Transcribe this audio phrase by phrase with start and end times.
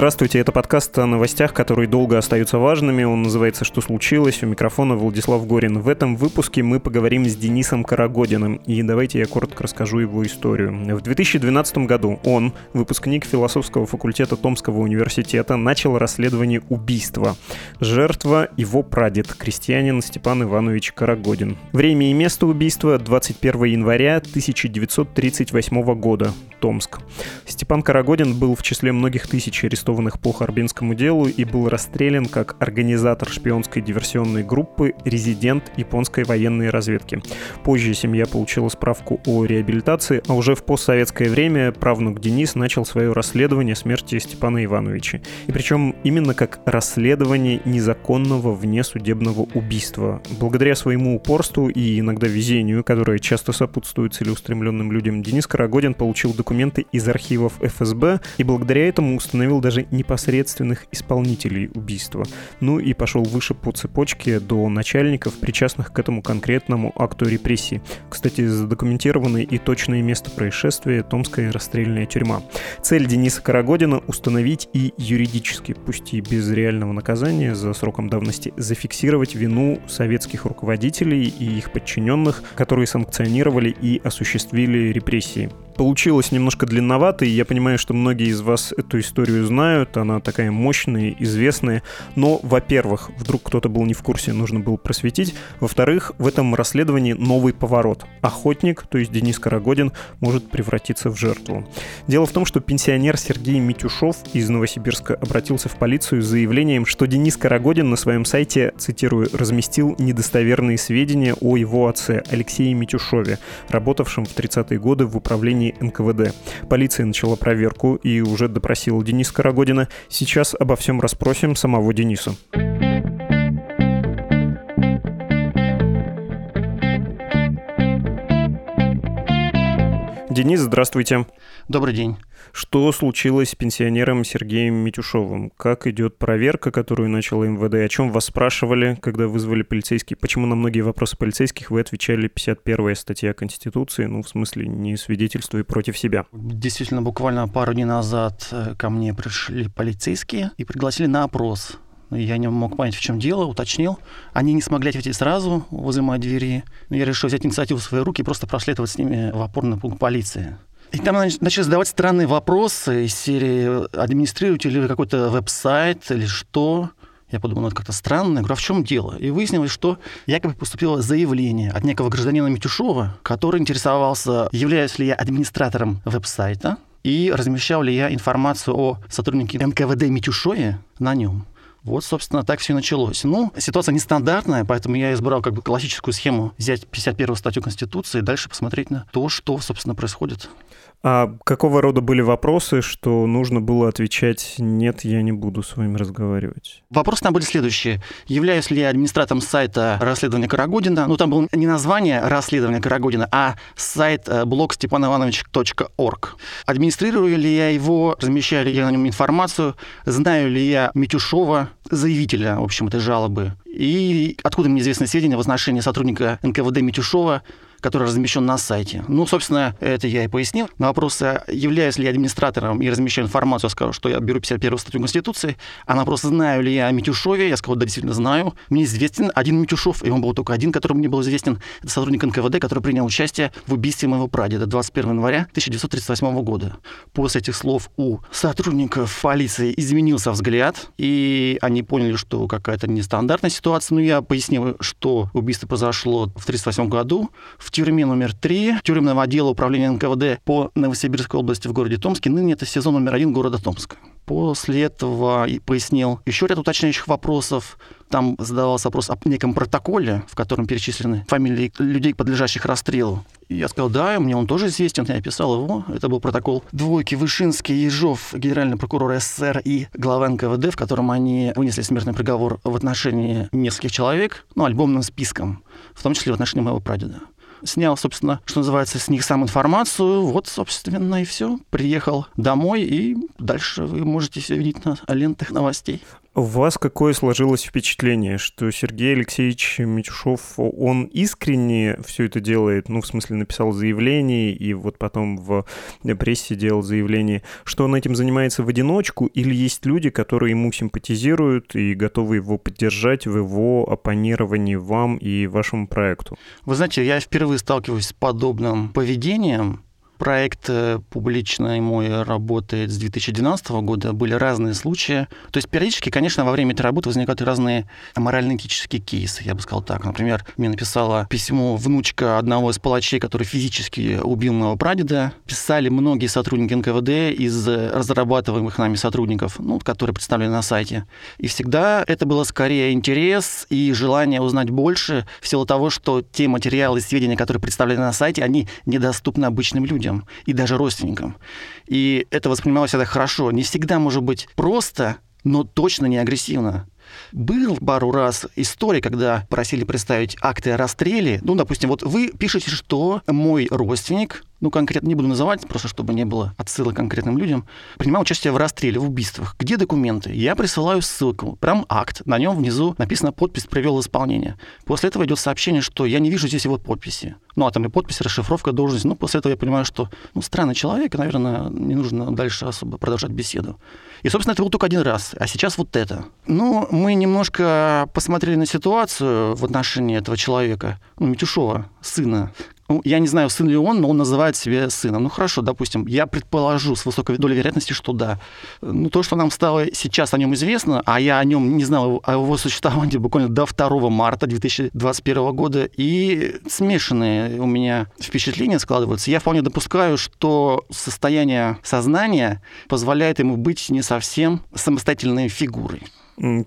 [0.00, 3.02] Здравствуйте, это подкаст о новостях, которые долго остаются важными.
[3.02, 4.42] Он называется «Что случилось?».
[4.42, 5.80] У микрофона Владислав Горин.
[5.80, 8.54] В этом выпуске мы поговорим с Денисом Карагодиным.
[8.64, 10.72] И давайте я коротко расскажу его историю.
[10.96, 17.36] В 2012 году он, выпускник философского факультета Томского университета, начал расследование убийства.
[17.78, 21.58] Жертва— его прадед, крестьянин Степан Иванович Карагодин.
[21.74, 26.32] Время и место убийства— 21 января 1938 года.
[26.58, 27.00] Томск.
[27.46, 29.89] Степан Карагодин был в числе многих тысяч арестованных
[30.22, 37.22] по Харбинскому делу и был расстрелян как организатор шпионской диверсионной группы, резидент японской военной разведки.
[37.64, 43.12] Позже семья получила справку о реабилитации, а уже в постсоветское время правнук Денис начал свое
[43.12, 45.20] расследование смерти Степана Ивановича.
[45.46, 50.22] И причем именно как расследование незаконного внесудебного убийства.
[50.38, 56.86] Благодаря своему упорству и иногда везению, которое часто сопутствует целеустремленным людям, Денис Карагодин получил документы
[56.92, 62.24] из архивов ФСБ и благодаря этому установил даже непосредственных исполнителей убийства.
[62.60, 67.80] Ну и пошел выше по цепочке до начальников, причастных к этому конкретному акту репрессий.
[68.08, 72.42] Кстати, задокументировано и точное место происшествия— Томская расстрельная тюрьма.
[72.82, 79.34] Цель Дениса Карагодина— установить и юридически, пусть и без реального наказания за сроком давности, зафиксировать
[79.34, 85.50] вину советских руководителей и их подчиненных, которые санкционировали и осуществили репрессии.
[85.76, 90.50] Получилось немножко длинновато, и я понимаю, что многие из вас эту историю знают, она такая
[90.50, 91.82] мощная, известная.
[92.16, 95.34] Но, во-первых, вдруг кто-то был не в курсе, нужно было просветить.
[95.58, 98.04] Во-вторых, в этом расследовании новый поворот.
[98.20, 101.66] Охотник, то есть Денис Карагодин, может превратиться в жертву.
[102.06, 107.06] Дело в том, что пенсионер Сергей Митюшов из Новосибирска обратился в полицию с заявлением, что
[107.06, 113.38] Денис Карагодин на своем сайте, цитирую, разместил недостоверные сведения о его отце Алексее Митюшове,
[113.68, 116.34] работавшем в 30-е годы в управлении НКВД.
[116.68, 119.88] Полиция начала проверку и уже допросила Дениса Карагодина.
[120.08, 122.34] Сейчас обо всем расспросим самого Дениса.
[130.30, 131.26] Денис, здравствуйте.
[131.68, 132.16] Добрый день.
[132.52, 135.50] Что случилось с пенсионером Сергеем Митюшовым?
[135.56, 137.74] Как идет проверка, которую начала МВД?
[137.74, 140.16] О чем вас спрашивали, когда вызвали полицейские?
[140.16, 144.06] Почему на многие вопросы полицейских вы отвечали 51 статья Конституции?
[144.06, 146.26] Ну, в смысле, не свидетельствуя против себя.
[146.32, 151.78] Действительно, буквально пару дней назад э, ко мне пришли полицейские и пригласили на опрос.
[152.10, 153.98] Я не мог понять, в чем дело, уточнил.
[154.32, 156.64] Они не смогли ответить сразу возле моей двери.
[156.88, 160.00] Я решил взять инициативу в свои руки и просто проследовать с ними в опорный пункт
[160.00, 160.56] полиции.
[160.92, 166.90] И там начали задавать странные вопросы из серии «Администрируете ли вы какой-то веб-сайт или что?»
[167.30, 168.38] Я подумал, ну это как-то странно.
[168.38, 169.16] Я говорю, а в чем дело?
[169.16, 175.14] И выяснилось, что якобы поступило заявление от некого гражданина Митюшова, который интересовался, являюсь ли я
[175.14, 181.46] администратором веб-сайта и размещал ли я информацию о сотруднике НКВД Митюшове на нем.
[181.82, 183.24] Вот, собственно, так все и началось.
[183.24, 188.22] Ну, ситуация нестандартная, поэтому я избрал как бы классическую схему взять 51 статью Конституции и
[188.22, 190.50] дальше посмотреть на то, что, собственно, происходит.
[191.02, 195.96] А какого рода были вопросы, что нужно было отвечать «нет, я не буду с вами
[195.96, 196.82] разговаривать»?
[196.90, 198.02] Вопросы там были следующие.
[198.26, 201.06] Являюсь ли я администратором сайта расследования Карагодина?
[201.06, 206.36] Ну, там было не название расследования Карагодина, а сайт э, блог степанованович.орг.
[206.66, 212.56] Администрирую ли я его, размещаю ли я на нем информацию, знаю ли я Митюшова, заявителя,
[212.56, 217.42] в общем, этой жалобы, и откуда мне известны сведения в отношении сотрудника НКВД Митюшова,
[217.80, 219.04] который размещен на сайте.
[219.08, 220.68] Ну, собственно, это я и пояснил.
[220.78, 224.78] На вопрос, являюсь ли я администратором и размещаю информацию, я сказал, что я беру 51
[224.78, 225.56] статью Конституции.
[225.86, 228.54] А на вопрос, знаю ли я о Митюшове, я сказал, да, действительно знаю.
[228.68, 231.60] Мне известен один Митюшов, и он был только один, который мне был известен.
[231.80, 236.76] Это сотрудник НКВД, который принял участие в убийстве моего прадеда 21 января 1938 года.
[237.12, 243.94] После этих слов у сотрудников полиции изменился взгляд, и они поняли, что какая-то нестандартная ситуация.
[243.96, 249.22] Но я пояснил, что убийство произошло в 1938 году в в тюрьме номер 3 тюремного
[249.22, 252.28] отдела управления НКВД по Новосибирской области в городе Томске.
[252.28, 253.94] Ныне это сезон номер один города Томска.
[254.26, 257.78] После этого пояснил еще ряд уточняющих вопросов.
[258.08, 263.24] Там задавался вопрос о неком протоколе, в котором перечислены фамилии людей, подлежащих расстрелу.
[263.48, 265.84] И я сказал, да, мне он тоже известен, я описал его.
[265.94, 271.52] Это был протокол двойки Вышинский, Ежов, генеральный прокурор СССР и глава НКВД, в котором они
[271.54, 275.62] вынесли смертный приговор в отношении нескольких человек, ну, альбомным списком,
[275.94, 277.20] в том числе в отношении моего прадеда
[277.64, 280.22] снял, собственно, что называется, с них сам информацию.
[280.26, 281.58] Вот, собственно, и все.
[281.70, 286.02] Приехал домой, и дальше вы можете все видеть на лентах новостей.
[286.32, 293.00] У вас какое сложилось впечатление, что Сергей Алексеевич Митюшов, он искренне все это делает, ну,
[293.00, 295.66] в смысле, написал заявление и вот потом в
[296.20, 301.74] прессе делал заявление, что он этим занимается в одиночку, или есть люди, которые ему симпатизируют
[301.74, 306.38] и готовы его поддержать в его оппонировании вам и вашему проекту?
[306.64, 309.82] Вы знаете, я впервые сталкиваюсь с подобным поведением,
[310.20, 315.26] проект э, публичной мой работает с 2012 года, были разные случаи.
[315.50, 319.82] То есть периодически, конечно, во время этой работы возникают разные морально-этические кейсы, я бы сказал
[319.82, 320.04] так.
[320.04, 325.32] Например, мне написала письмо внучка одного из палачей, который физически убил моего прадеда.
[325.46, 331.06] Писали многие сотрудники НКВД из разрабатываемых нами сотрудников, ну, которые представлены на сайте.
[331.38, 336.46] И всегда это было скорее интерес и желание узнать больше в силу того, что те
[336.46, 341.36] материалы и сведения, которые представлены на сайте, они недоступны обычным людям людям и даже родственникам.
[341.86, 343.50] И это воспринималось всегда хорошо.
[343.50, 346.86] Не всегда может быть просто, но точно не агрессивно.
[347.32, 351.40] Был пару раз история, когда просили представить акты о расстреле.
[351.42, 356.14] Ну, допустим, вот вы пишете, что мой родственник ну, конкретно не буду называть, просто чтобы
[356.14, 357.66] не было отсылок конкретным людям,
[357.98, 359.56] принимал участие в расстреле, в убийствах.
[359.58, 360.32] Где документы?
[360.32, 362.22] Я присылаю ссылку, прям акт.
[362.26, 364.58] На нем внизу написано подпись «Привел исполнение».
[364.84, 367.36] После этого идет сообщение, что я не вижу здесь его подписи.
[367.56, 369.04] Ну, а там и подпись, расшифровка, должность.
[369.04, 373.30] Ну, после этого я понимаю, что, ну, странный человек, наверное, не нужно дальше особо продолжать
[373.30, 373.78] беседу.
[374.22, 375.34] И, собственно, это был только один раз.
[375.38, 376.26] А сейчас вот это.
[376.46, 382.52] Ну, мы немножко посмотрели на ситуацию в отношении этого человека, ну, Митюшова, сына,
[382.90, 385.22] ну, я не знаю, сын ли он, но он называет себя сыном.
[385.22, 388.40] Ну, хорошо, допустим, я предположу с высокой долей вероятности, что да.
[388.80, 392.20] Ну, то, что нам стало сейчас о нем известно, а я о нем не знал,
[392.24, 399.30] о его существовании буквально до 2 марта 2021 года, и смешанные у меня впечатления складываются.
[399.30, 406.02] Я вполне допускаю, что состояние сознания позволяет ему быть не совсем самостоятельной фигурой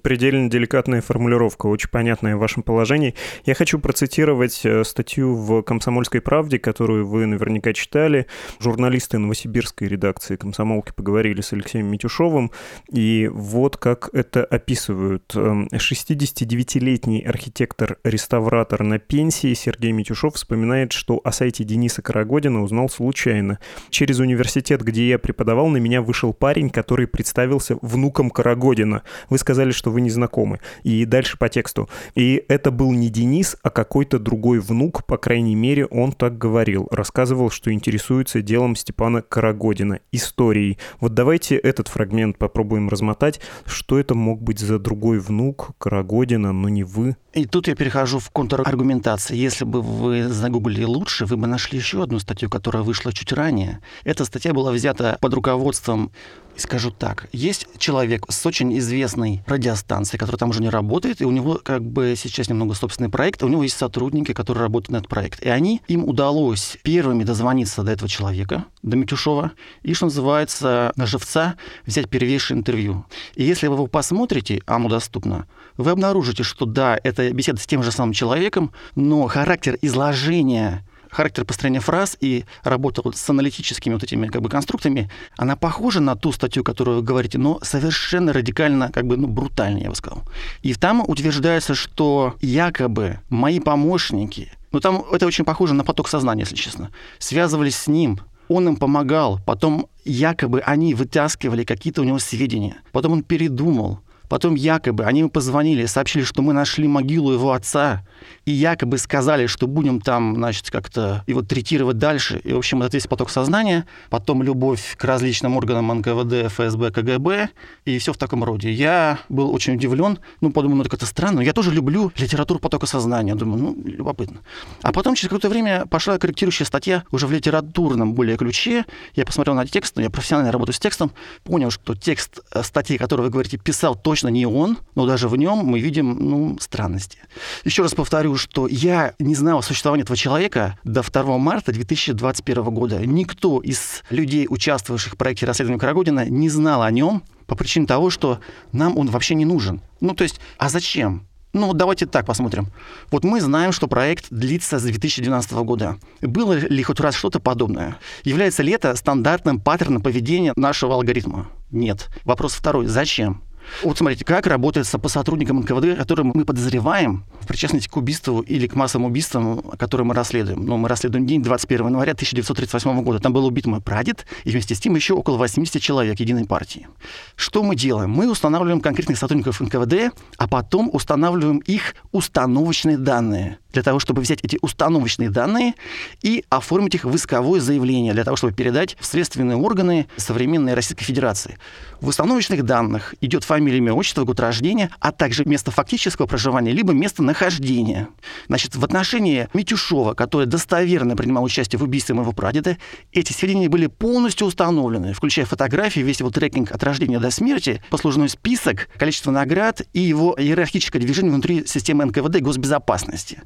[0.02, 3.16] предельно деликатная формулировка, очень понятная в вашем положении.
[3.46, 8.28] Я хочу процитировать э, статью в «Комсомольской правде», которую вы наверняка читали.
[8.60, 12.52] Журналисты новосибирской редакции «Комсомолки» поговорили с Алексеем Митюшовым,
[12.92, 15.34] и вот как это описывают.
[15.36, 23.60] 69-летний эм, архитектор-реставратор на пенсии Сергей Митюшов вспоминает, что о сайте Дениса Карагодина узнал случайно.
[23.90, 29.04] Через университет, где я преподавал, на меня вышел парень, который представился внуком Карагодина.
[29.30, 30.60] Вы сказали, сказали, что вы не знакомы.
[30.84, 31.90] И дальше по тексту.
[32.16, 36.88] И это был не Денис, а какой-то другой внук, по крайней мере, он так говорил.
[36.92, 40.78] Рассказывал, что интересуется делом Степана Карагодина, историей.
[41.00, 43.40] Вот давайте этот фрагмент попробуем размотать.
[43.66, 47.16] Что это мог быть за другой внук Карагодина, но не вы?
[47.34, 49.38] И тут я перехожу в контраргументацию.
[49.38, 53.80] Если бы вы загуглили лучше, вы бы нашли еще одну статью, которая вышла чуть ранее.
[54.04, 56.12] Эта статья была взята под руководством
[56.56, 61.32] скажу так, есть человек с очень известной радиостанцией, которая там уже не работает, и у
[61.32, 65.10] него как бы сейчас немного собственный проект, у него есть сотрудники, которые работают на этот
[65.10, 65.42] проект.
[65.42, 69.52] И они, им удалось первыми дозвониться до этого человека, до Митюшова,
[69.82, 71.56] и, что называется, на живца
[71.86, 73.06] взять первейшее интервью.
[73.36, 75.48] И если вы его посмотрите, а оно доступно,
[75.78, 80.84] вы обнаружите, что да, это беседа с тем же самым человеком, но характер изложения
[81.14, 86.00] характер построения фраз и работа вот с аналитическими вот этими как бы конструктами, она похожа
[86.00, 89.96] на ту статью, которую вы говорите, но совершенно радикально, как бы, ну, брутальнее, я бы
[89.96, 90.24] сказал.
[90.64, 96.42] И там утверждается, что якобы мои помощники, ну, там это очень похоже на поток сознания,
[96.42, 98.20] если честно, связывались с ним,
[98.50, 104.00] он им помогал, потом якобы они вытаскивали какие-то у него сведения, потом он передумал,
[104.34, 108.04] Потом якобы они ему позвонили, сообщили, что мы нашли могилу его отца,
[108.46, 112.42] и якобы сказали, что будем там, значит, как-то его третировать дальше.
[112.44, 113.86] И, в общем, это весь поток сознания.
[114.10, 117.50] Потом любовь к различным органам НКВД, ФСБ, КГБ,
[117.86, 118.72] и все в таком роде.
[118.72, 121.42] Я был очень удивлен, ну, подумал, ну, это как-то странно.
[121.42, 123.36] Я тоже люблю литературу потока сознания.
[123.36, 124.40] Думаю, ну, любопытно.
[124.82, 128.86] А потом через какое-то время пошла корректирующая статья уже в литературном более ключе.
[129.14, 131.12] Я посмотрел на текст, я профессионально работаю с текстом,
[131.44, 135.28] понял, что текст э, статьи, которую вы говорите, писал точно точно не он, но даже
[135.28, 137.18] в нем мы видим ну, странности.
[137.66, 142.64] Еще раз повторю, что я не знал о существовании этого человека до 2 марта 2021
[142.64, 143.06] года.
[143.06, 148.10] Никто из людей, участвовавших в проекте расследования Карагодина, не знал о нем по причине того,
[148.10, 148.40] что
[148.72, 149.82] нам он вообще не нужен.
[150.00, 151.28] Ну, то есть, а зачем?
[151.54, 152.68] Ну, давайте так посмотрим.
[153.12, 155.98] Вот мы знаем, что проект длится с 2012 года.
[156.22, 157.98] Было ли хоть раз что-то подобное?
[158.24, 161.48] Является ли это стандартным паттерном поведения нашего алгоритма?
[161.70, 162.10] Нет.
[162.24, 162.88] Вопрос второй.
[162.88, 163.44] Зачем?
[163.84, 168.68] Вот смотрите, как работает по сотрудникам НКВД, которым мы подозреваем в причастности к убийству или
[168.68, 170.66] к массовым убийствам, которые мы расследуем.
[170.66, 173.20] Ну, мы расследуем день 21 января 1938 года.
[173.20, 176.88] Там был убит мой прадед, и вместе с тем еще около 80 человек единой партии.
[177.36, 178.12] Что мы делаем?
[178.12, 184.40] Мы устанавливаем конкретных сотрудников НКВД, а потом устанавливаем их установочные данные для того, чтобы взять
[184.44, 185.74] эти установочные данные
[186.22, 191.04] и оформить их в исковое заявление, для того, чтобы передать в следственные органы современной Российской
[191.04, 191.58] Федерации.
[192.00, 196.92] В установочных данных идет фамилия, имя, отчество, год рождения, а также место фактического проживания, либо
[196.92, 198.08] место нахождения.
[198.48, 202.78] Значит, в отношении Митюшова, который достоверно принимал участие в убийстве моего прадеда,
[203.12, 208.28] эти сведения были полностью установлены, включая фотографии, весь его трекинг от рождения до смерти, послужной
[208.28, 213.44] список, количество наград и его иерархическое движение внутри системы НКВД и госбезопасности.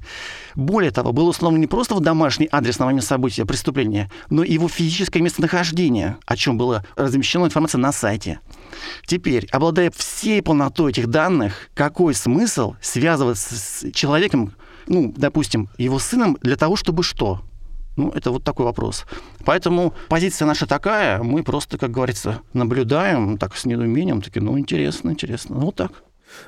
[0.56, 4.70] Более того, был установлен не просто домашний адрес на момент события преступления, но и его
[4.70, 8.40] физическое местонахождение, о чем была размещена информация на сайте.
[9.06, 14.54] Теперь, обладая всей полнотой этих данных, какой смысл связываться с человеком,
[14.88, 17.42] ну, допустим, его сыном для того, чтобы что?
[17.96, 19.06] Ну, это вот такой вопрос.
[19.44, 25.10] Поэтому позиция наша такая, мы просто, как говорится, наблюдаем так с недоумением, такие, ну, интересно,
[25.10, 25.56] интересно.
[25.56, 26.04] Ну, вот так.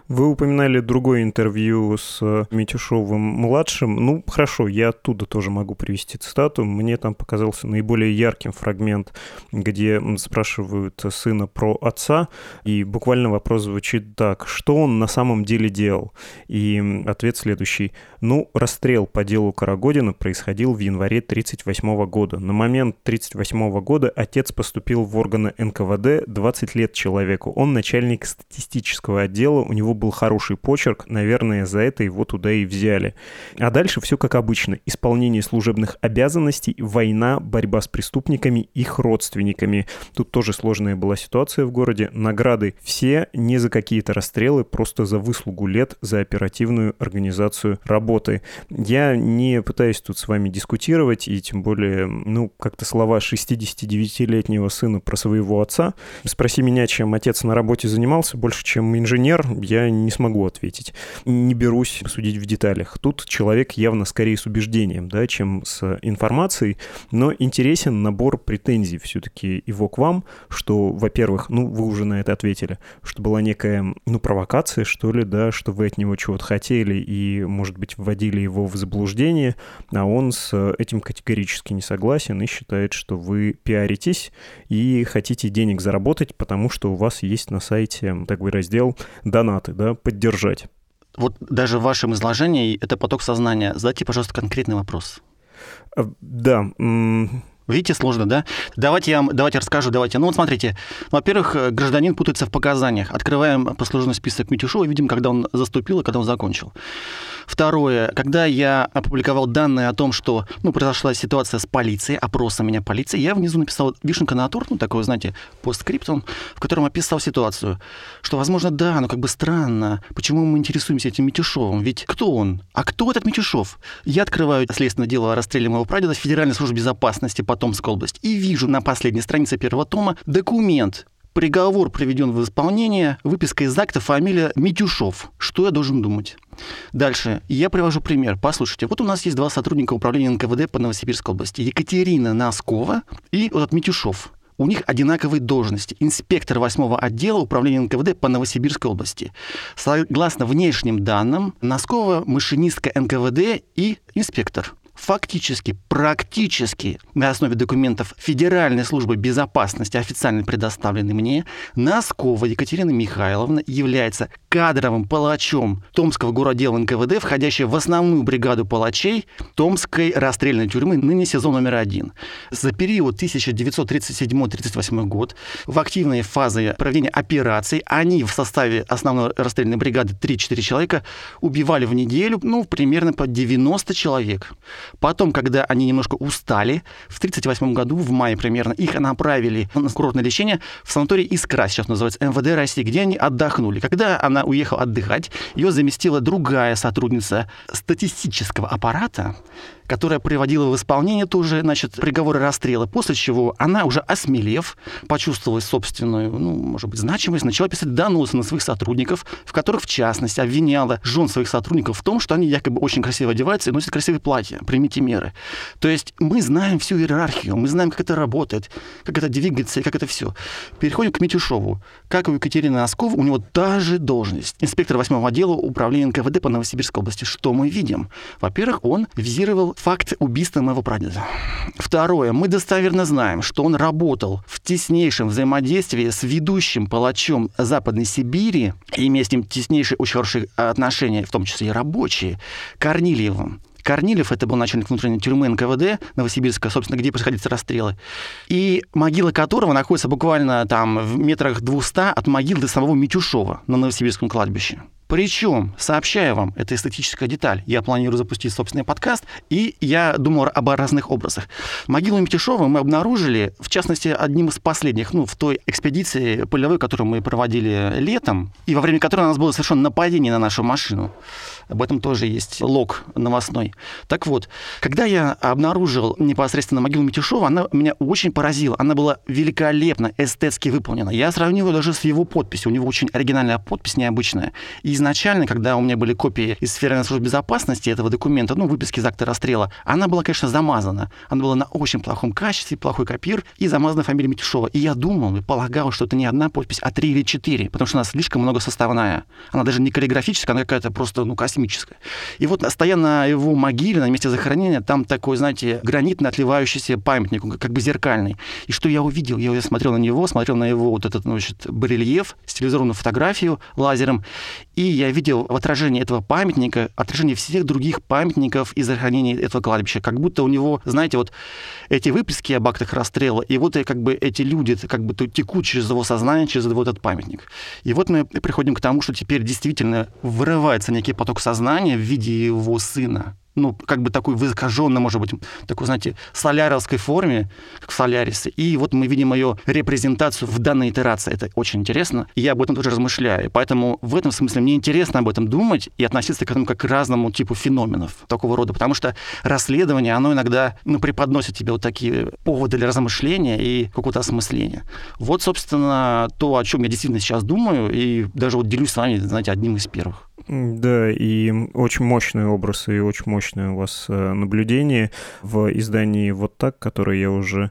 [0.08, 3.96] Вы упоминали другое интервью с э, Митюшовым-младшим.
[3.96, 6.66] Ну, хорошо, я оттуда тоже могу привести цитату.
[6.66, 9.14] Мне там показался наиболее ярким фрагмент,
[9.52, 12.30] где спрашивают сына про отца,
[12.64, 14.48] и буквально вопрос звучит так.
[14.48, 16.14] Что он на самом деле делал?
[16.48, 17.92] И ответ следующий.
[18.22, 22.40] Ну, расстрел по делу Карагодина происходил в январе 1938 года.
[22.40, 27.52] На момент 1938 года отец поступил в органы НКВД 20 лет человеку.
[27.52, 33.16] Он начальник статистического отдела него был хороший почерк, наверное, за это его туда и взяли.
[33.58, 34.80] А дальше все как обычно.
[34.86, 39.88] Исполнение служебных обязанностей, война, борьба с преступниками, их родственниками.
[40.14, 42.10] Тут тоже сложная была ситуация в городе.
[42.14, 48.42] Награды все не за какие-то расстрелы, просто за выслугу лет, за оперативную организацию работы.
[48.70, 55.00] Я не пытаюсь тут с вами дискутировать, и тем более, ну, как-то слова 69-летнего сына
[55.00, 55.94] про своего отца.
[56.26, 60.94] Спроси меня, чем отец на работе занимался, больше, чем инженер, я не смогу ответить.
[61.26, 62.98] Не берусь судить в деталях.
[63.00, 66.78] Тут человек явно скорее с убеждением, да, чем с информацией,
[67.12, 72.34] но интересен набор претензий все-таки его к вам, что, во-первых, ну, вы уже на это
[72.34, 76.96] ответили, что была некая, ну, провокация, что ли, да, что вы от него чего-то хотели
[76.96, 79.56] и, может быть, вводили его в заблуждение,
[79.94, 84.32] а он с этим категорически не согласен и считает, что вы пиаритесь
[84.70, 89.74] и хотите денег заработать, потому что у вас есть на сайте такой раздел «Донат донаты,
[89.74, 90.68] да, поддержать.
[91.18, 93.74] Вот даже в вашем изложении это поток сознания.
[93.76, 95.20] Задайте, пожалуйста, конкретный вопрос.
[95.98, 96.66] А, да.
[97.68, 98.46] Видите, сложно, да?
[98.78, 100.18] Давайте я вам, давайте расскажу, давайте.
[100.18, 100.76] Ну вот смотрите,
[101.12, 103.12] во-первых, э, гражданин путается в показаниях.
[103.12, 106.74] Открываем послужной список Митюшова и видим, когда он заступил и когда он закончил.
[107.50, 112.84] Второе, когда я опубликовал данные о том, что ну, произошла ситуация с полицией, опросом меня
[112.84, 117.80] полиции, я внизу написал вишенка на торт, ну, такой, знаете, постскриптум, в котором описал ситуацию,
[118.22, 122.62] что, возможно, да, но как бы странно, почему мы интересуемся этим Митюшовым, ведь кто он?
[122.74, 123.80] А кто этот Митюшов?
[124.06, 128.36] Я открываю следственное дело о расстреле моего прадеда в Федеральной службе безопасности Потомской области и
[128.36, 134.52] вижу на последней странице первого тома документ, Приговор приведен в исполнение, выписка из акта, фамилия
[134.56, 135.32] Митюшов.
[135.38, 136.38] Что я должен думать?
[136.92, 137.44] Дальше.
[137.48, 138.38] Я привожу пример.
[138.42, 141.62] Послушайте, вот у нас есть два сотрудника управления НКВД по Новосибирской области.
[141.62, 144.34] Екатерина Носкова и вот Митюшов.
[144.58, 145.96] У них одинаковые должности.
[146.02, 149.32] Инспектор 8 отдела управления НКВД по Новосибирской области.
[149.78, 159.16] Согласно внешним данным, Носкова машинистка НКВД и инспектор фактически, практически на основе документов Федеральной службы
[159.16, 167.76] безопасности, официально предоставленной мне, Носкова Екатерина Михайловна является кадровым палачом Томского городдела НКВД, входящей в
[167.76, 169.26] основную бригаду палачей
[169.56, 172.14] Томской расстрельной тюрьмы, ныне сезон номер один.
[172.52, 180.14] За период 1937-1938 год в активной фазе проведения операций они в составе основной расстрельной бригады
[180.14, 181.04] 3-4 человека
[181.42, 184.54] убивали в неделю, ну, примерно по 90 человек.
[185.00, 190.24] Потом, когда они немножко устали, в 1938 году, в мае примерно, их направили на курортное
[190.24, 193.80] лечение в санаторий «Искра», сейчас называется МВД России, где они отдохнули.
[193.80, 199.36] Когда она уехала отдыхать, ее заместила другая сотрудница статистического аппарата,
[199.90, 204.78] которая приводила в исполнение тоже, значит, приговоры расстрела, после чего она уже осмелев,
[205.08, 209.88] почувствовала собственную, ну, может быть, значимость, начала писать доносы на своих сотрудников, в которых, в
[209.88, 213.90] частности, обвиняла жен своих сотрудников в том, что они якобы очень красиво одеваются и носят
[213.90, 214.60] красивые платья.
[214.60, 215.34] Примите меры.
[215.80, 218.70] То есть мы знаем всю иерархию, мы знаем, как это работает,
[219.04, 220.36] как это двигается и как это все.
[220.80, 221.82] Переходим к Митюшову.
[222.10, 224.56] Как у Екатерины Оскова, у него та же должность.
[224.60, 227.26] Инспектор 8 отдела управления НКВД по Новосибирской области.
[227.26, 228.10] Что мы видим?
[228.40, 231.24] Во-первых, он визировал факт убийства моего прадеда.
[231.78, 232.34] Второе.
[232.34, 239.24] Мы достоверно знаем, что он работал в теснейшем взаимодействии с ведущим палачом Западной Сибири, имея
[239.24, 242.40] с ним теснейшие, очень хорошие отношения, в том числе и рабочие,
[242.78, 243.62] Корнилиевым.
[243.82, 247.98] Корнилев, это был начальник внутренней тюрьмы НКВД Новосибирска, собственно, где происходили расстрелы,
[248.48, 254.30] и могила которого находится буквально там в метрах 200 от могилы самого Митюшова на Новосибирском
[254.30, 254.82] кладбище.
[255.10, 260.70] Причем, сообщаю вам, это эстетическая деталь, я планирую запустить собственный подкаст, и я думал об
[260.70, 261.48] разных образах.
[261.88, 267.08] Могилу Митюшова мы обнаружили, в частности, одним из последних, ну, в той экспедиции полевой, которую
[267.08, 271.12] мы проводили летом, и во время которой у нас было совершенно нападение на нашу машину.
[271.70, 273.74] Об этом тоже есть лог новостной.
[274.08, 274.48] Так вот,
[274.80, 278.76] когда я обнаружил непосредственно могилу Митюшова, она меня очень поразила.
[278.78, 281.10] Она была великолепно, эстетски выполнена.
[281.10, 282.72] Я сравнил ее даже с его подписью.
[282.72, 284.54] У него очень оригинальная подпись, необычная.
[284.84, 289.00] И изначально, когда у меня были копии из Федеральной службы безопасности этого документа, ну, выписки
[289.00, 291.12] из акта расстрела, она была, конечно, замазана.
[291.30, 294.68] Она была на очень плохом качестве, плохой копир и замазана фамилия Митюшова.
[294.68, 297.88] И я думал и полагал, что это не одна подпись, а три или четыре, потому
[297.88, 299.24] что она слишком многосоставная.
[299.52, 301.98] Она даже не каллиграфическая, она какая-то просто, ну, космическая.
[302.38, 307.44] И вот стоя на его могиле, на месте захоронения, там такой, знаете, гранитно отливающийся памятник,
[307.60, 308.36] как бы зеркальный.
[308.68, 309.38] И что я увидел?
[309.38, 314.24] Я смотрел на него, смотрел на его вот этот, значит, барельеф, стилизованную фотографию лазером,
[314.76, 320.02] и я видел в отражении этого памятника отражение всех других памятников из захоронения этого кладбища.
[320.02, 321.32] Как будто у него, знаете, вот
[321.90, 325.90] эти выписки об актах расстрела, и вот как бы эти люди как бы текут через
[325.90, 327.44] его сознание, через вот этот памятник.
[327.84, 332.46] И вот мы приходим к тому, что теперь действительно вырывается некий поток сознания в виде
[332.46, 334.44] его сына ну, как бы такой в
[335.00, 335.32] может быть,
[335.68, 337.50] такой, знаете, соляровской форме,
[337.80, 338.50] как в Солярисе.
[338.50, 341.34] И вот мы видим ее репрезентацию в данной итерации.
[341.34, 342.28] Это очень интересно.
[342.36, 343.50] И я об этом тоже размышляю.
[343.52, 346.84] Поэтому в этом смысле мне интересно об этом думать и относиться к этому как к
[346.86, 348.74] разному типу феноменов такого рода.
[348.74, 354.20] Потому что расследование, оно иногда ну, преподносит тебе вот такие поводы для размышления и какого-то
[354.20, 354.84] осмысления.
[355.20, 359.18] Вот, собственно, то, о чем я действительно сейчас думаю, и даже вот делюсь с вами,
[359.18, 360.29] знаете, одним из первых.
[360.52, 365.12] Да, и очень мощный образ и очень мощное у вас э, наблюдение
[365.44, 367.70] в издании «Вот так», которое я уже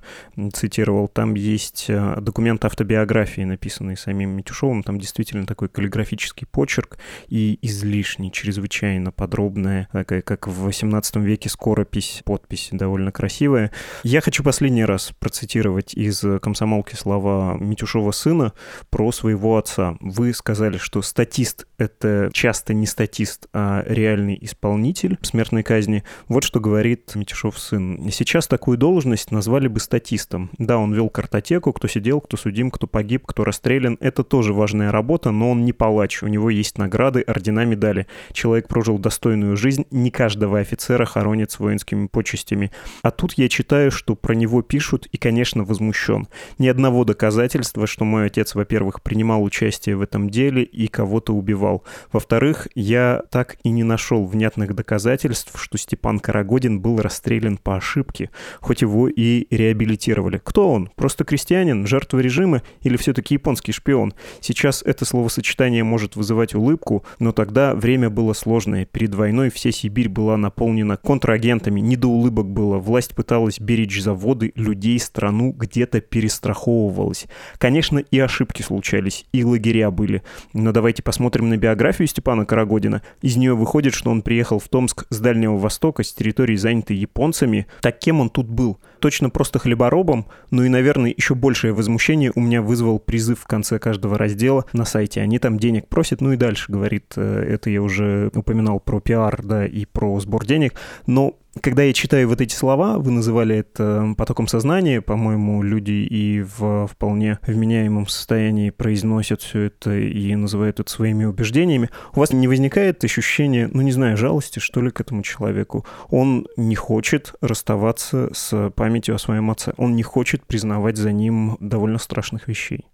[0.53, 1.09] цитировал.
[1.09, 4.85] Там есть э, документ автобиографии, написанный самим Митюшовым.
[4.85, 12.23] Там действительно такой каллиграфический почерк и излишний, чрезвычайно подробная, такая, как в 18 веке скоропись,
[12.25, 13.73] подпись довольно красивая.
[14.05, 18.53] Я хочу последний раз процитировать из «Комсомолки» слова Митюшова сына
[18.89, 19.97] про своего отца.
[19.99, 26.05] Вы сказали, что статист— это часто часто не статист, а реальный исполнитель смертной казни.
[26.29, 28.11] Вот что говорит Митишов сын.
[28.11, 30.51] Сейчас такую должность назвали бы статистом.
[30.59, 33.97] Да, он вел картотеку, кто сидел, кто судим, кто погиб, кто расстрелян.
[34.01, 36.23] Это тоже важная работа, но он не палач.
[36.23, 38.07] У него есть награды, ордена, медали.
[38.33, 42.71] Человек прожил достойную жизнь, не каждого офицера хоронят с воинскими почестями.
[43.03, 46.29] А тут я читаю, что про него пишут и, конечно, возмущен.
[46.59, 51.83] Ни одного доказательства, что мой отец, во-первых, принимал участие в этом деле и кого-то убивал.
[52.13, 57.77] Во-вторых, во-вторых, я так и не нашел внятных доказательств, что Степан Карагодин был расстрелян по
[57.77, 60.41] ошибке, хоть его и реабилитировали.
[60.43, 60.91] Кто он?
[60.97, 64.15] Просто крестьянин, жертва режима или все-таки японский шпион?
[64.41, 68.85] Сейчас это словосочетание может вызывать улыбку, но тогда время было сложное.
[68.87, 72.79] Перед войной вся Сибирь была наполнена контрагентами, не до улыбок было.
[72.79, 77.27] Власть пыталась беречь заводы, людей, страну, где-то перестраховывалась.
[77.59, 80.23] Конечно, и ошибки случались, и лагеря были.
[80.53, 83.03] Но давайте посмотрим на биографию Степана Карагодина.
[83.23, 87.67] Из нее выходит, что он приехал в Томск с Дальнего Востока, с территории, занятой японцами.
[87.81, 88.79] Так кем он тут был?
[88.99, 93.79] Точно просто хлеборобом, ну и, наверное, еще большее возмущение у меня вызвал призыв в конце
[93.79, 95.21] каждого раздела на сайте.
[95.21, 99.41] Они там денег просят, ну и дальше, говорит, э, это я уже упоминал про пиар,
[99.45, 100.75] да, и про сбор денег,
[101.07, 106.41] но когда я читаю вот эти слова, вы называли это потоком сознания, по-моему, люди и
[106.43, 112.49] в вполне вменяемом состоянии произносят все это и называют это своими убеждениями, у вас не
[112.49, 115.85] возникает ощущение, ну не знаю, жалости, что ли, к этому человеку?
[116.11, 121.57] Он не хочет расставаться с памятью о своем отце, он не хочет признавать за ним
[121.61, 122.87] довольно страшных вещей.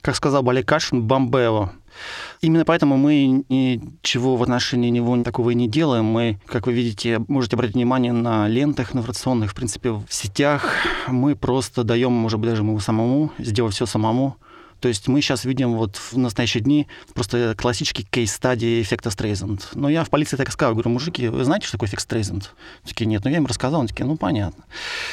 [0.00, 1.70] Как сказал Баликашин, бомбео.
[2.40, 6.04] Именно поэтому мы ничего в отношении него такого и не делаем.
[6.04, 10.74] Мы, как вы видите, можете обратить внимание на лентах информационных, в принципе, в сетях.
[11.06, 14.36] Мы просто даем, может быть, даже ему самому, сделать все самому.
[14.80, 19.68] То есть мы сейчас видим вот в настоящие дни просто классический кейс-стадии эффекта Стрейзенд.
[19.74, 22.54] Но я в полиции так и сказал, говорю, мужики, вы знаете, что такое эффект Стрейзенд?
[22.86, 24.64] Такие, нет, ну я им рассказал, они такие, ну понятно.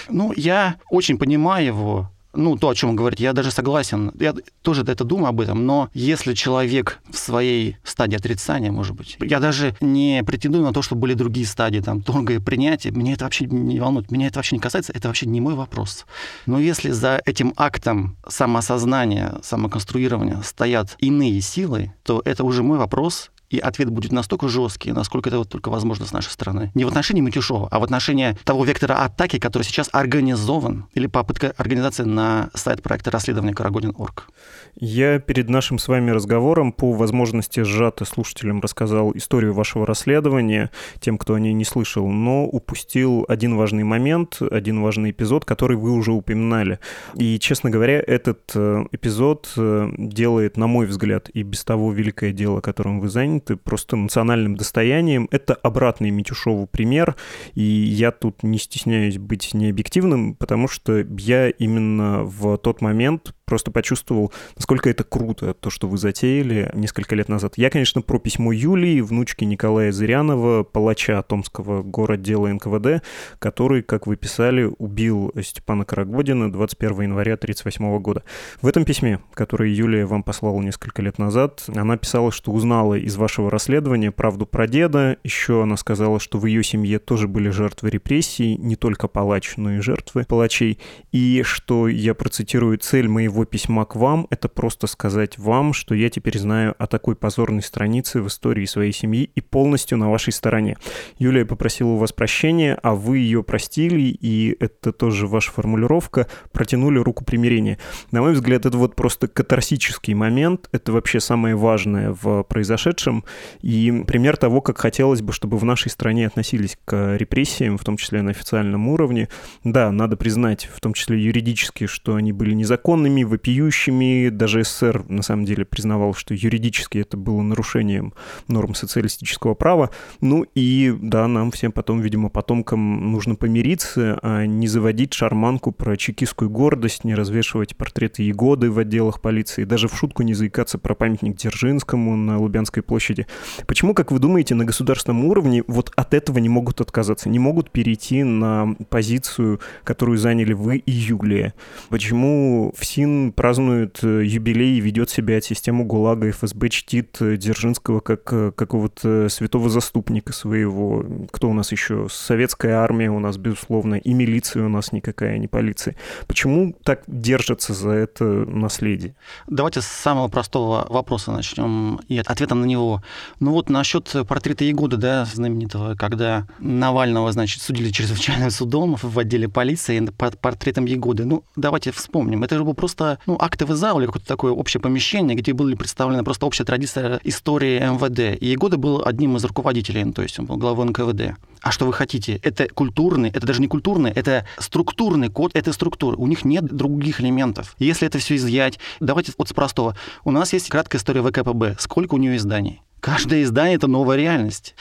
[0.10, 4.12] Ну, я очень понимаю его, ну, то, о чем он говорит, я даже согласен.
[4.20, 9.18] Я тоже это думаю об этом, но если человек в своей стадии отрицания, может быть,
[9.20, 13.26] я даже не претендую на то, что были другие стадии, там, тонкое принятие, меня это
[13.26, 16.06] вообще не волнует, меня это вообще не касается, это вообще не мой вопрос.
[16.46, 23.32] Но если за этим актом самоосознания, самоконструирования стоят иные силы, то это уже мой вопрос,
[23.50, 26.72] и ответ будет настолько жесткий, насколько это вот только возможно с нашей стороны.
[26.76, 31.54] Не в отношении Матюшова, а в отношении того вектора атаки, который сейчас организован, или попытка
[31.58, 34.30] организации на сайт проекта расследования Карагодин.орг.
[34.76, 41.18] Я перед нашим с вами разговором по возможности сжато слушателям рассказал историю вашего расследования, тем,
[41.18, 45.92] кто о ней не слышал, но упустил один важный момент, один важный эпизод, который вы
[45.92, 46.80] уже упоминали.
[47.16, 52.32] И, честно говоря, этот э, эпизод э, делает, на мой взгляд, и без того великое
[52.32, 55.28] дело, которым вы заняты, моменты просто национальным достоянием.
[55.32, 57.16] Это обратный Митюшову пример,
[57.54, 63.72] и я тут не стесняюсь быть необъективным, потому что я именно в тот момент просто
[63.72, 67.54] почувствовал, насколько это круто, то, что вы затеяли несколько лет назад.
[67.56, 73.04] Я, конечно, про письмо Юлии, внучки Николая Зырянова, палача Томского городдела НКВД,
[73.40, 78.24] который, как вы писали, убил Степана Карагодина 21 января 1938 года.
[78.62, 83.16] В этом письме, которое Юлия вам послала несколько лет назад, она писала, что узнала из
[83.16, 85.18] вашего расследования правду про деда.
[85.24, 89.76] Еще она сказала, что в ее семье тоже были жертвы репрессий, не только палач, но
[89.76, 90.80] и жертвы палачей.
[91.14, 95.94] И что, я процитирую, цель моего моего письма к вам— это просто сказать вам, что
[95.94, 100.34] я теперь знаю о такой позорной странице в истории своей семьи и полностью на вашей
[100.34, 100.78] стороне.
[101.20, 106.98] Юлия попросила у вас прощения, а вы ее простили, и это тоже ваша формулировка, протянули
[106.98, 107.78] руку примирения.
[108.12, 113.24] На мой взгляд, это вот просто катарсический момент, это вообще самое важное в произошедшем,
[113.62, 117.98] и пример того, как хотелось бы, чтобы в нашей стране относились к репрессиям, в том
[117.98, 119.30] числе на официальном уровне.
[119.64, 124.30] Да, надо признать, в том числе юридически, что они были незаконными, вопиющими.
[124.30, 128.14] Даже СССР, на самом деле, признавал, что юридически это было нарушением
[128.48, 129.90] норм социалистического права.
[130.22, 135.98] Ну и, да, нам всем потом, видимо, потомкам нужно помириться, а не заводить шарманку про
[135.98, 140.96] чекистскую гордость, не развешивать портреты Егоды в отделах полиции, даже в шутку не заикаться про
[140.96, 143.28] памятник Дзержинскому на Лубянской площади.
[143.68, 147.72] Почему, как вы думаете, на государственном уровне вот от этого не могут отказаться, не могут
[147.72, 151.54] перейти на позицию, которую заняли вы и Юлия?
[151.90, 152.74] Почему
[153.18, 158.32] ФСИН празднует э, юбилей и ведет себя от систему ГУЛАГа, ФСБ чтит э, Дзержинского как
[158.32, 161.06] э, какого-то святого заступника своего.
[161.32, 162.08] Кто у нас еще?
[162.10, 165.96] Советская армия у нас, безусловно, и милиция у нас никакая, не полиция.
[166.28, 169.16] Почему так держатся за это наследие?
[169.48, 173.02] Давайте с самого простого вопроса начнем и ответом на него.
[173.40, 179.48] Ну вот насчет портрета Егоды, да, знаменитого, когда Навального, значит, судили чрезвычайным судом в отделе
[179.48, 181.26] полиции под портретом Егоды.
[181.26, 182.44] Ну, давайте вспомним.
[182.44, 186.24] Это же был просто ну, актовый зал или какое-то такое общее помещение, где были представлены
[186.24, 188.42] просто общая традиция истории МВД.
[188.42, 191.38] И Егода был одним из руководителей, ну, то есть он был главой НКВД.
[191.62, 192.40] А что вы хотите?
[192.44, 196.18] Это культурный, это даже не культурный, это структурный код этой структуры.
[196.18, 197.76] У них нет других элементов.
[197.80, 199.96] Если это все изъять, давайте вот с простого.
[200.24, 201.76] У нас есть краткая история ВКПБ.
[201.80, 202.82] Сколько у нее изданий?
[203.00, 204.76] Каждое издание— это новая реальность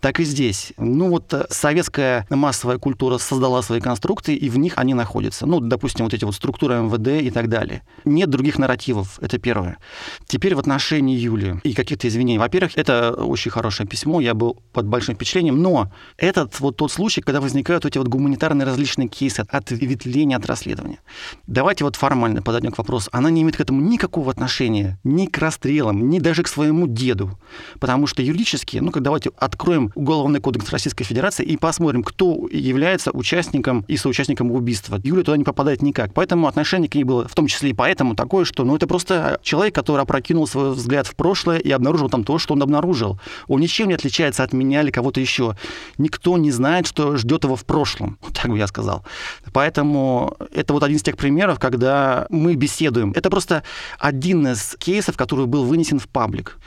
[0.00, 0.72] так и здесь.
[0.78, 5.46] Ну вот э, советская массовая культура создала свои конструкции, и в них они находятся.
[5.46, 7.82] Ну, допустим, вот эти вот структуры МВД и так далее.
[8.04, 9.78] Нет других нарративов, это первое.
[10.26, 12.38] Теперь в отношении Юли и каких-то извинений.
[12.38, 17.20] Во-первых, это очень хорошее письмо, я был под большим впечатлением, но этот вот тот случай,
[17.20, 21.00] когда возникают эти вот гуманитарные различные кейсы от ветвления от расследования.
[21.46, 23.10] Давайте вот формально подойдем к вопросу.
[23.12, 27.38] Она не имеет к этому никакого отношения, ни к расстрелам, ни даже к своему деду.
[27.78, 33.10] Потому что юридически, ну, как давайте откроем Уголовный кодекс Российской Федерации и посмотрим, кто является
[33.12, 35.00] участником и соучастником убийства.
[35.02, 36.12] Юля туда не попадает никак.
[36.14, 39.38] Поэтому отношение к ней было в том числе и поэтому такое, что ну, это просто
[39.42, 43.20] человек, который опрокинул свой взгляд в прошлое и обнаружил там то, что он обнаружил.
[43.46, 45.56] Он ничем не отличается от меня или кого-то еще.
[45.98, 48.18] Никто не знает, что ждет его в прошлом.
[48.34, 49.04] Так бы я сказал.
[49.52, 53.12] Поэтому это вот один из тех примеров, когда мы беседуем.
[53.14, 53.62] Это просто
[53.98, 56.58] один из кейсов, который был вынесен в паблик.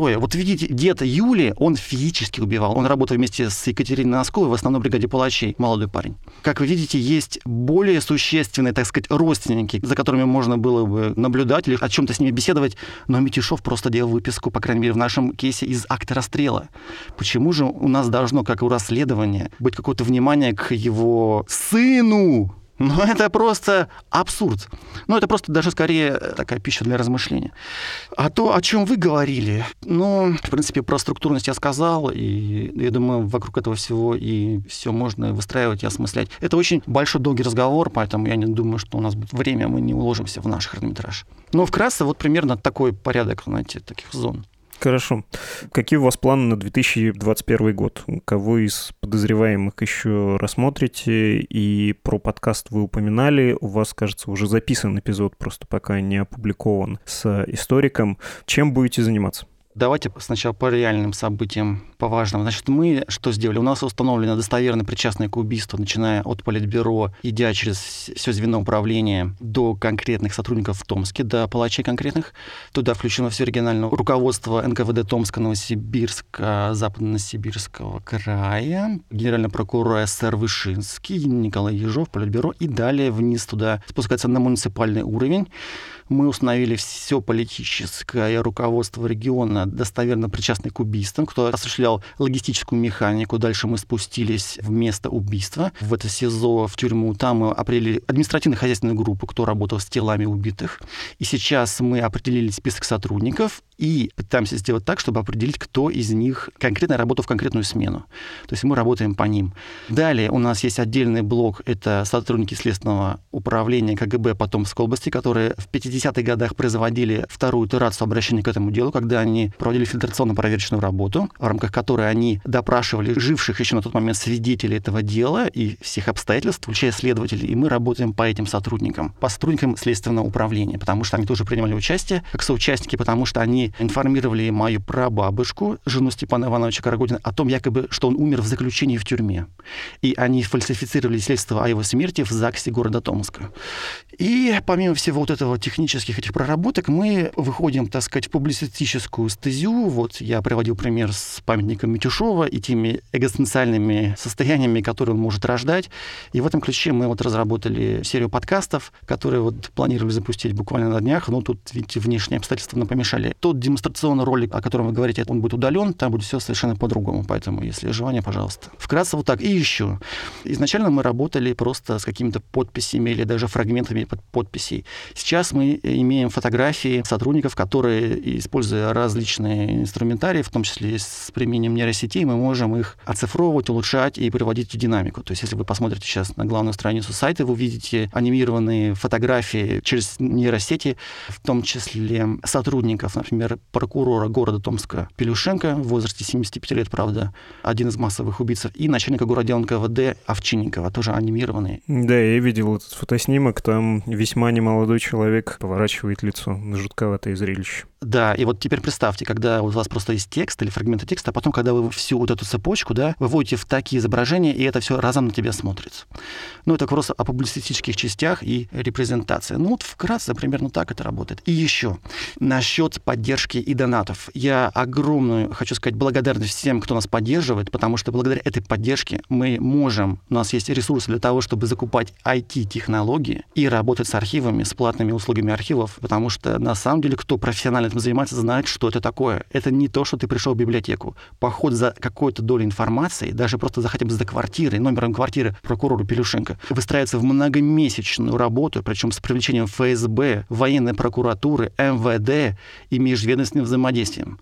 [0.00, 0.18] Второе.
[0.18, 2.74] Вот видите, дед Юли, он физически убивал.
[2.74, 5.54] Он работал вместе с Екатериной Носковой в основной бригаде палачей.
[5.58, 6.16] Молодой парень.
[6.40, 11.68] Как вы видите, есть более существенные, так сказать, родственники, за которыми можно было бы наблюдать
[11.68, 12.78] или о чем-то с ними беседовать.
[13.08, 16.70] Но Митюшов просто делал выписку, по крайней мере, в нашем кейсе из акта расстрела.
[17.18, 22.54] Почему же у нас должно, как у расследования, быть какое-то внимание к его сыну?
[22.80, 24.68] Но ну, это просто абсурд.
[25.06, 27.52] Ну, это просто даже скорее такая пища для размышления.
[28.16, 32.90] А то, о чем вы говорили, ну, в принципе, про структурность я сказал, и я
[32.90, 36.30] думаю, вокруг этого всего и все можно выстраивать и осмыслять.
[36.40, 39.82] Это очень большой долгий разговор, поэтому я не думаю, что у нас будет время, мы
[39.82, 41.26] не уложимся в наш хронометраж.
[41.52, 44.46] Но вкратце вот примерно такой порядок, знаете, таких зон.
[44.80, 45.24] Хорошо.
[45.72, 48.02] Какие у вас планы на 2021 год?
[48.24, 51.40] Кого из подозреваемых еще рассмотрите?
[51.40, 53.54] И про подкаст вы упоминали.
[53.60, 58.16] У вас, кажется, уже записан эпизод, просто пока не опубликован с историком.
[58.46, 59.46] Чем будете заниматься?
[59.76, 62.42] Давайте сначала по реальным событиям, по важным.
[62.42, 63.58] Значит, мы что сделали?
[63.58, 67.78] У нас установлено достоверно причастное к убийству, начиная от Политбюро, идя через
[68.16, 72.34] все звено управления до конкретных сотрудников в Томске, до палачей конкретных.
[72.72, 81.76] Туда включено все региональное руководство НКВД Томска, Новосибирска, Западно-Сибирского края, генеральный прокурор СССР Вышинский, Николай
[81.76, 85.46] Ежов, Политбюро, и далее вниз туда спускается на муниципальный уровень
[86.10, 93.38] мы установили все политическое руководство региона, достоверно причастное к убийствам, кто осуществлял логистическую механику.
[93.38, 97.14] Дальше мы спустились в место убийства, в это СИЗО, в тюрьму.
[97.14, 100.80] Там мы определили административно-хозяйственную группу, кто работал с телами убитых.
[101.18, 106.50] И сейчас мы определили список сотрудников и пытаемся сделать так, чтобы определить, кто из них
[106.58, 108.00] конкретно работал в конкретную смену.
[108.46, 109.54] То есть мы работаем по ним.
[109.88, 115.68] Далее у нас есть отдельный блок, это сотрудники Следственного управления КГБ Потомской области, которые в
[116.00, 121.46] 50-х годах производили вторую итерацию обращения к этому делу, когда они проводили фильтрационно-проверочную работу, в
[121.46, 126.62] рамках которой они допрашивали живших еще на тот момент свидетелей этого дела и всех обстоятельств,
[126.62, 127.48] включая следователей.
[127.48, 131.74] И мы работаем по этим сотрудникам, по сотрудникам Следственного управления, потому что они тоже принимали
[131.74, 137.48] участие как соучастники, потому что они информировали мою прабабушку, жену Степана Ивановича Карагодина, о том
[137.48, 139.46] якобы, что он умер в заключении в тюрьме.
[140.02, 143.50] И они фальсифицировали свидетельство о его смерти в ЗАГСе города Томска.
[144.18, 145.58] И помимо всего вот этого
[145.90, 149.88] технических этих проработок, мы выходим, так сказать, в публицистическую стезю.
[149.88, 155.90] Вот я приводил пример с памятником Митюшова и теми экзистенциальными состояниями, которые он может рождать.
[156.32, 161.00] И в этом ключе мы вот разработали серию подкастов, которые вот планировали запустить буквально на
[161.00, 163.34] днях, но тут, видите, внешние обстоятельства нам помешали.
[163.40, 167.24] Тот демонстрационный ролик, о котором вы говорите, он будет удален, там будет все совершенно по-другому.
[167.26, 168.70] Поэтому, если желание, пожалуйста.
[168.78, 169.40] Вкратце вот так.
[169.40, 169.98] И еще.
[170.44, 174.84] Изначально мы работали просто с какими-то подписями или даже фрагментами под подписей.
[175.14, 182.24] Сейчас мы имеем фотографии сотрудников, которые, используя различные инструментарии, в том числе с применением нейросетей,
[182.24, 185.22] мы можем их оцифровывать, улучшать и приводить в динамику.
[185.22, 190.16] То есть, если вы посмотрите сейчас на главную страницу сайта, вы увидите анимированные фотографии через
[190.18, 190.96] нейросети,
[191.28, 197.88] в том числе сотрудников, например, прокурора города Томска Пелюшенко в возрасте 75 лет, правда, один
[197.88, 201.82] из массовых убийц, и начальника города НКВД Овчинникова, тоже анимированный.
[201.86, 207.84] Да, я видел этот фотоснимок, там весьма немолодой человек поворачивает лицо, жутковатое зрелище.
[208.00, 211.34] Да, и вот теперь представьте, когда у вас просто есть текст или фрагменты текста, а
[211.34, 214.98] потом, когда вы всю вот эту цепочку, да, выводите в такие изображения, и это все
[214.98, 216.06] разом на тебя смотрится.
[216.64, 219.56] Ну, это просто о публицистических частях и репрезентации.
[219.56, 221.42] Ну, вот вкратце примерно так это работает.
[221.44, 221.98] И еще
[222.38, 224.30] насчет поддержки и донатов.
[224.32, 229.58] Я огромную, хочу сказать, благодарность всем, кто нас поддерживает, потому что благодаря этой поддержке мы
[229.60, 234.72] можем, у нас есть ресурсы для того, чтобы закупать IT-технологии и работать с архивами, с
[234.72, 239.00] платными услугами архивов, потому что на самом деле кто профессионально этим занимается, знает, что это
[239.00, 239.44] такое.
[239.50, 241.16] Это не то, что ты пришел в библиотеку.
[241.38, 246.04] Поход за какой-то долей информации, даже просто за хотя бы за квартирой, номером квартиры прокурора
[246.04, 252.56] Пелюшенко, выстраивается в многомесячную работу, причем с привлечением ФСБ, военной прокуратуры, МВД
[252.90, 254.40] и межведомственным взаимодействием.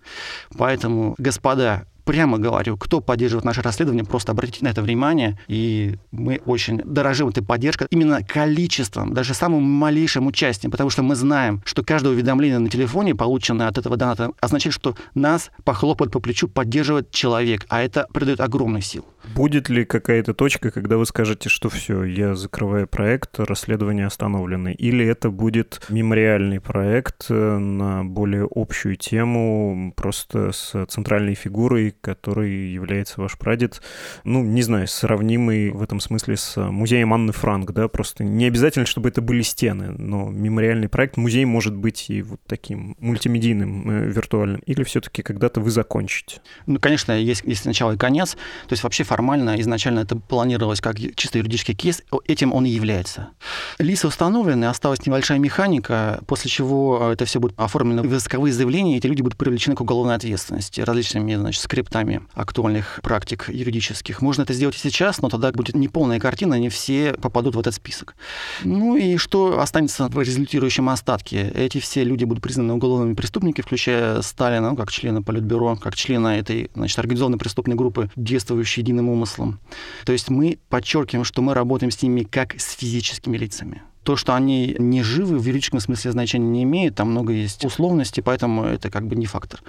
[0.57, 6.41] Поэтому, господа, прямо говорю, кто поддерживает наше расследование, просто обратите на это внимание, и мы
[6.47, 11.83] очень дорожим этой поддержкой именно количеством, даже самым малейшим участием, потому что мы знаем, что
[11.83, 17.11] каждое уведомление на телефоне, полученное от этого доната, означает, что нас похлопают по плечу, поддерживает
[17.11, 19.05] человек, а это придает огромный сил.
[19.35, 24.71] Будет ли какая-то точка, когда вы скажете, что все, я закрываю проект, расследование остановлено?
[24.71, 32.69] Или это будет мемориальный проект э, на более общую тему, просто с центральной фигурой, который
[32.69, 33.81] является ваш прадед,
[34.23, 38.85] ну, не знаю, сравнимый в этом смысле с музеем Анны Франк, да, просто не обязательно,
[38.85, 44.05] чтобы это были стены, но мемориальный проект, музей может быть и вот таким мультимедийным, э,
[44.09, 46.41] виртуальным, или все-таки когда-то вы закончите?
[46.65, 50.95] Ну, конечно, есть, есть начало и конец, то есть вообще формально изначально это планировалось как
[51.15, 53.31] чисто юридический кейс, этим он и является.
[53.77, 59.07] Лисы установлены, осталась небольшая механика, после чего это все будет оформлено в исковые заявления, эти
[59.07, 64.21] люди будут привлечены к уголовной ответственности различными значит, скриптами актуальных практик юридических.
[64.21, 67.75] Можно это сделать и сейчас, но тогда будет неполная картина, не все попадут в этот
[67.75, 68.15] список.
[68.63, 71.51] Ну и что останется в результирующем остатке?
[71.53, 76.39] Эти все люди будут признаны уголовными преступниками, включая Сталина, ну, как члена Политбюро, как члена
[76.39, 79.59] этой значит, организованной преступной группы, действующей единым умыслом.
[80.05, 83.83] То есть мы подчеркиваем, что мы работаем с ними как с физическими лицами.
[84.09, 88.23] То, что они не живы, в юридическом смысле значения не имеет, там много есть условностей,
[88.23, 89.61] поэтому это как бы не фактор.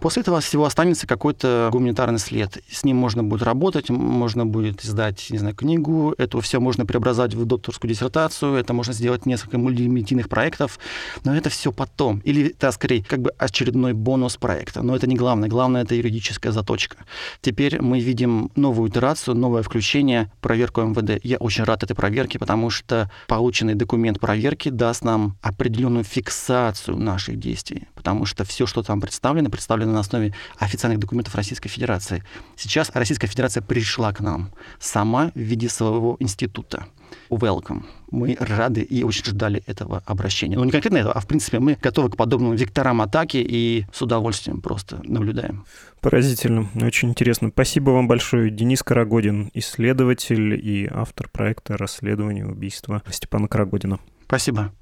[0.00, 2.58] После этого всего останется какой-то гуманитарный след.
[2.68, 7.34] С ним можно будет работать, можно будет издать, не знаю, книгу, это все можно преобразовать
[7.34, 10.80] в докторскую диссертацию, это можно сделать несколько мультимедийных проектов,
[11.22, 12.18] но это все потом.
[12.24, 14.82] Или, это скорее, как бы очередной бонус проекта.
[14.82, 15.48] Но это не главное.
[15.48, 16.96] Главное— это юридическая заточка.
[17.42, 21.24] Теперь мы видим новую итерацию, новое включение, проверку МВД.
[21.24, 23.08] Я очень рад этой проверке, потому что
[23.74, 29.50] официальный документ проверки даст нам определенную фиксацию наших действий, потому что все, что там представлено,
[29.50, 32.24] представлено на основе официальных документов Российской Федерации.
[32.56, 36.86] Сейчас Российская Федерация пришла к нам сама в виде своего института.
[37.30, 37.84] Welcome.
[38.10, 40.56] Мы рады и очень ждали этого обращения.
[40.56, 44.02] Ну, не конкретно этого, а в принципе мы готовы к подобным векторам атаки и с
[44.02, 45.64] удовольствием просто наблюдаем.
[46.00, 47.48] Поразительно, очень интересно.
[47.48, 48.50] Спасибо вам большое.
[48.50, 53.98] Денис Карагодин, исследователь и автор проекта расследования убийства Степана Карагодина.
[54.26, 54.72] Спасибо.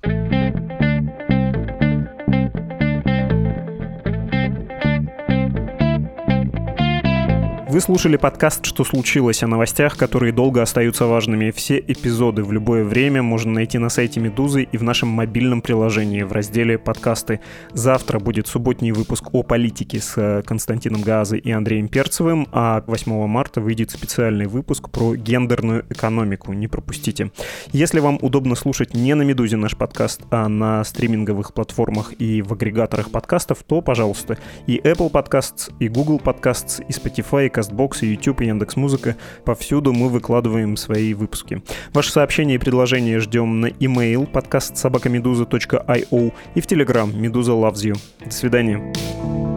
[7.72, 11.50] Вы слушали подкаст «Что случилось?» о новостях, которые долго остаются важными.
[11.52, 16.20] Все эпизоды в любое время можно найти на сайте «Медузы» и в нашем мобильном приложении
[16.20, 17.40] в разделе «Подкасты».
[17.72, 23.26] Завтра будет субботний выпуск о политике с э, Константином Газой и Андреем Перцевым, а 8
[23.26, 26.52] марта выйдет специальный выпуск про гендерную экономику.
[26.52, 27.32] Не пропустите.
[27.72, 32.52] Если вам удобно слушать не на «Медузе» наш подкаст, а на стриминговых платформах и в
[32.52, 38.40] агрегаторах подкастов, то, пожалуйста, и Apple Podcasts, и Google Podcasts, и Spotify, и Castbox, YouTube
[38.40, 39.16] и Яндекс.Музыка.
[39.44, 41.62] Повсюду мы выкладываем свои выпуски.
[41.92, 47.98] Ваши сообщения и предложения ждем на email подкаст собакамедуза.io и в Telegram Медуза Loves You.
[48.24, 49.51] До свидания.